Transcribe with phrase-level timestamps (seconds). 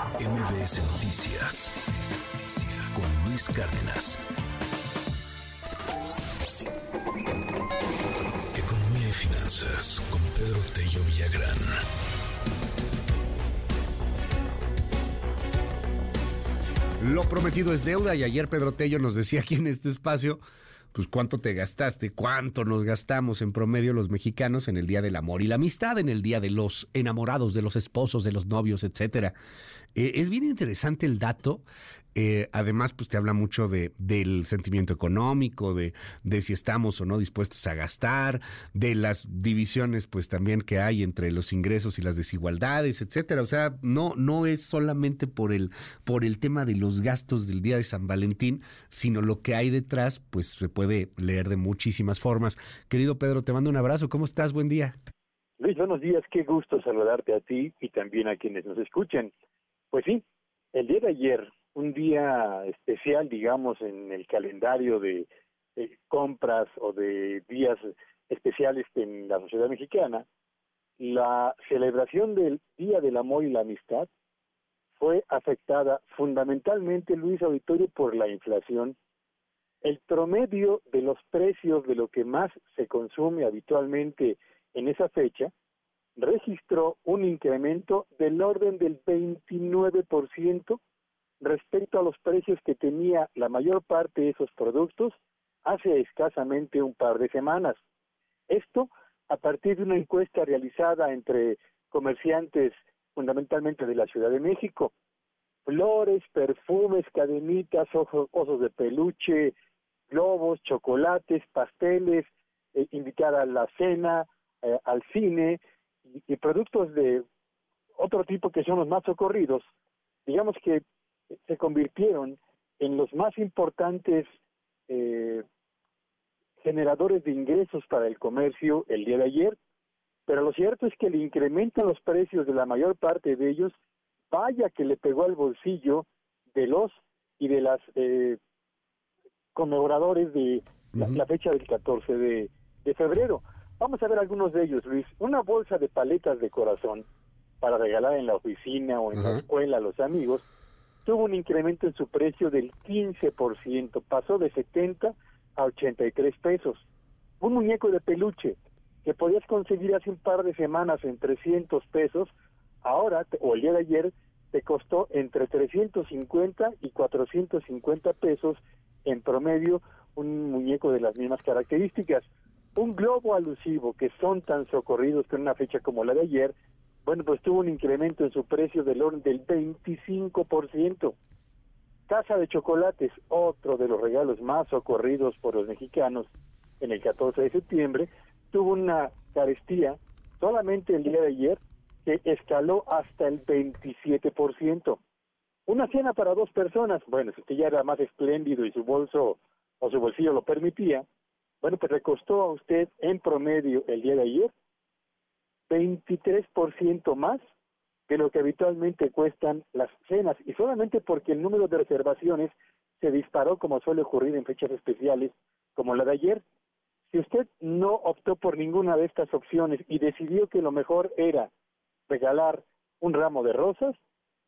[0.00, 1.70] MBS Noticias
[2.94, 4.18] con Luis Cárdenas.
[8.56, 11.58] Economía y finanzas con Pedro Tello Villagrán.
[17.12, 20.40] Lo prometido es deuda y ayer Pedro Tello nos decía aquí en este espacio
[20.92, 25.16] pues cuánto te gastaste, cuánto nos gastamos en promedio los mexicanos en el Día del
[25.16, 28.46] Amor y la Amistad, en el Día de los Enamorados, de los esposos, de los
[28.46, 29.34] novios, etcétera.
[29.94, 31.62] Eh, es bien interesante el dato
[32.14, 35.92] eh, además, pues te habla mucho de, del sentimiento económico, de,
[36.24, 38.40] de, si estamos o no dispuestos a gastar,
[38.74, 43.42] de las divisiones, pues también que hay entre los ingresos y las desigualdades, etcétera.
[43.42, 45.70] O sea, no, no es solamente por el,
[46.04, 49.70] por el tema de los gastos del día de San Valentín, sino lo que hay
[49.70, 52.58] detrás, pues se puede leer de muchísimas formas.
[52.88, 54.08] Querido Pedro, te mando un abrazo.
[54.08, 54.52] ¿Cómo estás?
[54.52, 54.96] Buen día.
[55.58, 56.24] Luis, buenos días.
[56.30, 59.32] Qué gusto saludarte a ti y también a quienes nos escuchen.
[59.90, 60.22] Pues sí,
[60.72, 65.26] el día de ayer un día especial, digamos, en el calendario de,
[66.08, 67.78] compras o de días
[68.28, 70.26] especiales en la sociedad mexicana,
[70.98, 74.08] la celebración del Día del Amor y la Amistad
[74.98, 78.96] fue afectada fundamentalmente, Luis Auditorio, por la inflación.
[79.80, 84.36] El promedio de los precios de lo que más se consume habitualmente
[84.74, 85.50] en esa fecha
[86.16, 90.80] registró un incremento del orden del 29%
[91.40, 95.12] respecto a los precios que tenía la mayor parte de esos productos
[95.64, 97.76] hace escasamente un par de semanas.
[98.48, 98.88] Esto
[99.28, 101.58] a partir de una encuesta realizada entre
[101.88, 102.72] comerciantes
[103.14, 104.92] fundamentalmente de la Ciudad de México.
[105.64, 109.54] Flores, perfumes, cadenitas, osos de peluche,
[110.08, 112.26] globos, chocolates, pasteles,
[112.74, 114.26] eh, invitar a la cena,
[114.62, 115.60] eh, al cine
[116.26, 117.22] y productos de
[117.96, 119.62] otro tipo que son los más socorridos.
[120.26, 120.82] Digamos que
[121.46, 122.38] se convirtieron
[122.78, 124.26] en los más importantes
[124.88, 125.42] eh,
[126.62, 129.58] generadores de ingresos para el comercio el día de ayer,
[130.24, 133.50] pero lo cierto es que el incremento en los precios de la mayor parte de
[133.50, 133.72] ellos,
[134.30, 136.06] vaya que le pegó al bolsillo
[136.54, 136.92] de los
[137.38, 138.38] y de las eh,
[139.52, 140.62] conmemoradores de
[140.92, 142.50] la, fecha del 14 de,
[142.84, 143.42] de febrero.
[143.80, 145.06] Vamos a ver algunos de ellos, Luis.
[145.18, 147.06] Una bolsa de paletas de corazón
[147.60, 150.42] para regalar en la oficina o en la escuela a los amigos
[151.06, 155.14] tuvo un incremento en su precio del 15%, pasó de 70
[155.56, 156.76] a 83 pesos.
[157.40, 158.56] Un muñeco de peluche
[159.02, 162.28] que podías conseguir hace un par de semanas en 300 pesos,
[162.82, 164.12] ahora o el día de ayer
[164.50, 168.58] te costó entre 350 y 450 pesos
[169.06, 169.80] en promedio
[170.16, 172.22] un muñeco de las mismas características.
[172.76, 176.54] Un globo alusivo que son tan socorridos que en una fecha como la de ayer
[177.04, 181.14] bueno, pues tuvo un incremento en su precio del orden del 25%.
[182.06, 186.26] Casa de chocolates, otro de los regalos más socorridos por los mexicanos
[186.80, 188.08] en el 14 de septiembre,
[188.50, 189.96] tuvo una carestía
[190.40, 191.58] solamente el día de ayer
[192.04, 194.98] que escaló hasta el 27%.
[195.66, 199.38] Una cena para dos personas, bueno, si usted ya era más espléndido y su bolso
[199.78, 201.04] o su bolsillo lo permitía,
[201.60, 204.50] bueno, pues le costó a usted en promedio el día de ayer
[205.70, 207.40] 23% más
[208.08, 212.50] que lo que habitualmente cuestan las cenas y solamente porque el número de reservaciones
[213.00, 215.32] se disparó como suele ocurrir en fechas especiales
[215.74, 216.42] como la de ayer.
[217.12, 221.50] Si usted no optó por ninguna de estas opciones y decidió que lo mejor era
[222.08, 222.62] regalar
[223.00, 223.94] un ramo de rosas,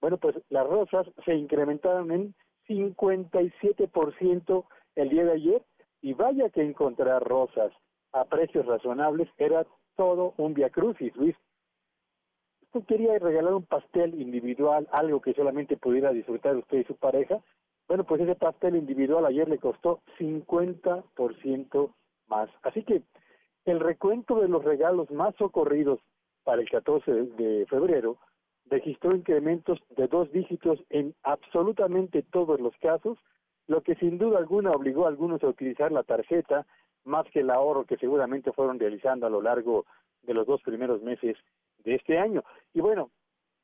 [0.00, 2.34] bueno, pues las rosas se incrementaron en
[2.68, 4.64] 57%
[4.96, 5.62] el día de ayer
[6.02, 7.72] y vaya que encontrar rosas
[8.12, 9.64] a precios razonables era
[9.96, 11.36] todo un via crucis, Luis.
[12.62, 17.40] Usted quería regalar un pastel individual, algo que solamente pudiera disfrutar usted y su pareja.
[17.86, 21.94] Bueno, pues ese pastel individual ayer le costó 50%
[22.28, 22.50] más.
[22.62, 23.02] Así que
[23.64, 26.00] el recuento de los regalos más ocurridos
[26.44, 28.18] para el 14 de febrero
[28.66, 33.18] registró incrementos de dos dígitos en absolutamente todos los casos,
[33.66, 36.66] lo que sin duda alguna obligó a algunos a utilizar la tarjeta
[37.04, 39.86] más que el ahorro que seguramente fueron realizando a lo largo
[40.22, 41.36] de los dos primeros meses
[41.84, 42.44] de este año.
[42.74, 43.10] Y bueno,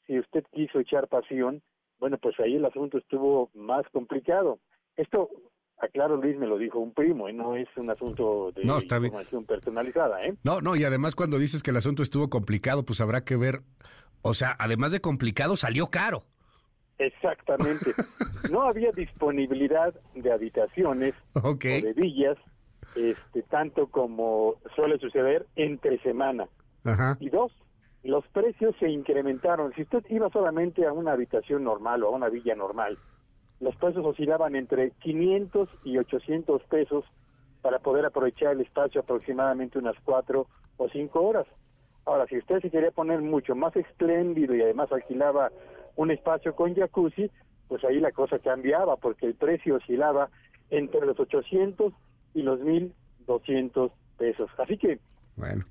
[0.07, 1.63] si usted quiso echar pasión,
[1.99, 4.59] bueno, pues ahí el asunto estuvo más complicado.
[4.97, 5.29] Esto,
[5.79, 7.33] aclaro Luis, me lo dijo un primo, ¿eh?
[7.33, 10.25] no es un asunto de información personalizada.
[10.25, 10.35] ¿eh?
[10.43, 13.61] No, no, y además cuando dices que el asunto estuvo complicado, pues habrá que ver,
[14.23, 16.25] o sea, además de complicado, salió caro.
[16.99, 17.95] Exactamente.
[18.51, 22.37] no había disponibilidad de habitaciones o de villas
[22.95, 26.49] este, tanto como suele suceder entre semana.
[27.21, 27.53] Y dos,
[28.03, 29.75] los precios se incrementaron.
[29.75, 32.99] Si usted iba solamente a una habitación normal o a una villa normal,
[33.61, 37.05] los precios oscilaban entre 500 y 800 pesos
[37.61, 40.47] para poder aprovechar el espacio aproximadamente unas cuatro
[40.77, 41.47] o cinco horas.
[42.07, 45.51] Ahora, si usted se quería poner mucho más espléndido y además alquilaba
[45.99, 47.29] un espacio con jacuzzi,
[47.67, 50.31] pues ahí la cosa cambiaba porque el precio oscilaba
[50.71, 51.93] entre los 800
[52.35, 54.49] y los 1200 pesos.
[54.59, 55.01] Así que,
[55.37, 55.65] bueno.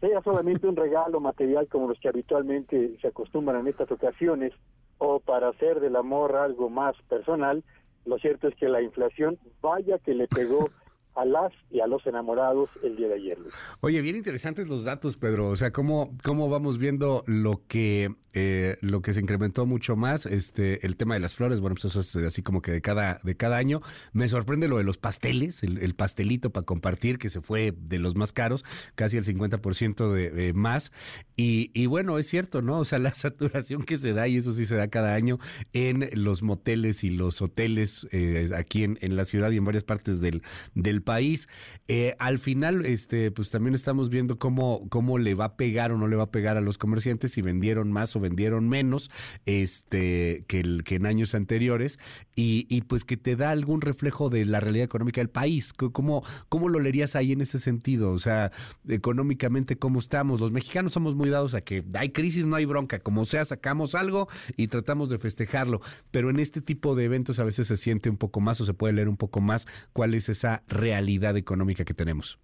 [0.00, 4.52] sea solamente un regalo material como los que habitualmente se acostumbran en estas ocasiones,
[4.98, 7.64] o para hacer del amor algo más personal,
[8.04, 10.68] lo cierto es que la inflación, vaya que le pegó
[11.14, 13.38] a las y a los enamorados el día de ayer.
[13.80, 15.48] Oye, bien interesantes los datos, Pedro.
[15.48, 20.26] O sea, cómo, cómo vamos viendo lo que eh, lo que se incrementó mucho más,
[20.26, 21.60] este, el tema de las flores.
[21.60, 23.80] Bueno, pues eso es así como que de cada de cada año.
[24.12, 28.16] Me sorprende lo de los pasteles, el, pastelito para compartir que se fue de los
[28.16, 28.64] más caros,
[28.96, 30.90] casi el 50% de, más.
[31.36, 32.80] Y, y bueno, es cierto, ¿no?
[32.80, 35.38] O sea, la saturación que se da y eso sí se da cada año
[35.72, 39.84] en los moteles y los hoteles eh, aquí en, en la ciudad y en varias
[39.84, 40.42] partes del
[40.74, 41.48] del país.
[41.86, 45.98] Eh, al final, este, pues también estamos viendo cómo, cómo le va a pegar o
[45.98, 49.10] no le va a pegar a los comerciantes si vendieron más o vendieron menos
[49.46, 51.98] este, que, el, que en años anteriores
[52.34, 55.72] y, pues que te da algún reflejo de la realidad económica del país.
[55.72, 58.10] ¿Cómo, ¿Cómo lo leerías ahí en ese sentido?
[58.10, 58.50] O sea,
[58.88, 60.40] económicamente, ¿cómo estamos?
[60.40, 63.94] Los mexicanos somos muy dados a que hay crisis, no hay bronca, como sea, sacamos
[63.94, 65.80] algo y tratamos de festejarlo,
[66.10, 68.74] pero en este tipo de eventos a veces se siente un poco más o se
[68.74, 72.38] puede leer un poco más cuál es esa realidad realidad económica que tenemos.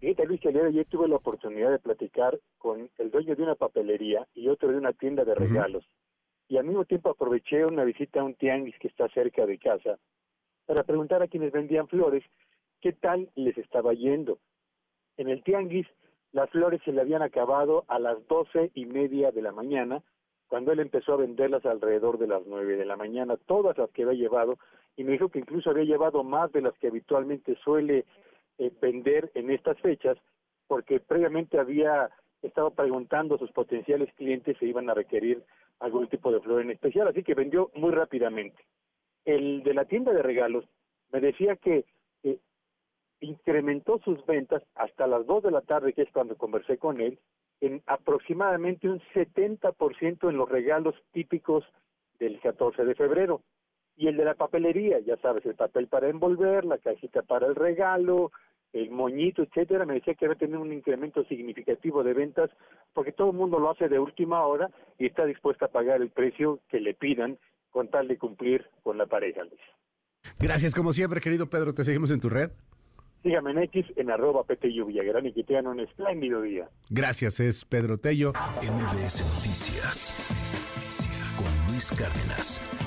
[0.00, 4.26] Fíjate, Luis, que ayer tuve la oportunidad de platicar con el dueño de una papelería
[4.34, 5.84] y otro de una tienda de regalos.
[6.48, 9.98] Y al mismo tiempo aproveché una visita a un tianguis que está cerca de casa
[10.66, 12.22] para preguntar a quienes vendían flores
[12.82, 14.38] qué tal les estaba yendo.
[15.16, 15.86] En el tianguis,
[16.32, 20.02] las flores se le habían acabado a las doce y media de la mañana,
[20.48, 24.02] cuando él empezó a venderlas alrededor de las nueve de la mañana, todas las que
[24.02, 24.58] había llevado,
[24.96, 28.04] y me dijo que incluso había llevado más de las que habitualmente suele
[28.58, 30.16] eh, vender en estas fechas,
[30.66, 32.10] porque previamente había
[32.42, 35.42] estado preguntando a sus potenciales clientes si iban a requerir
[35.80, 38.56] algún tipo de flor en especial, así que vendió muy rápidamente.
[39.24, 40.64] El de la tienda de regalos
[41.12, 41.84] me decía que
[42.22, 42.38] eh,
[43.20, 47.18] incrementó sus ventas hasta las dos de la tarde, que es cuando conversé con él,
[47.60, 51.64] en aproximadamente un 70% en los regalos típicos
[52.18, 53.42] del 14 de febrero.
[53.96, 57.54] Y el de la papelería, ya sabes, el papel para envolver, la cajita para el
[57.54, 58.30] regalo,
[58.72, 62.50] el moñito, etcétera, me decía que debe tener un incremento significativo de ventas
[62.92, 66.10] porque todo el mundo lo hace de última hora y está dispuesto a pagar el
[66.10, 67.38] precio que le pidan
[67.70, 69.60] con tal de cumplir con la pareja, Luis.
[70.38, 71.72] Gracias, como siempre, querido Pedro.
[71.72, 72.50] Te seguimos en tu red.
[73.22, 76.68] Sígame en X en arroba PTU Villagrán y que tengan un espléndido día.
[76.90, 78.32] Gracias, es Pedro Tello.
[78.62, 80.14] MBS Noticias
[81.36, 82.85] con Luis Cárdenas.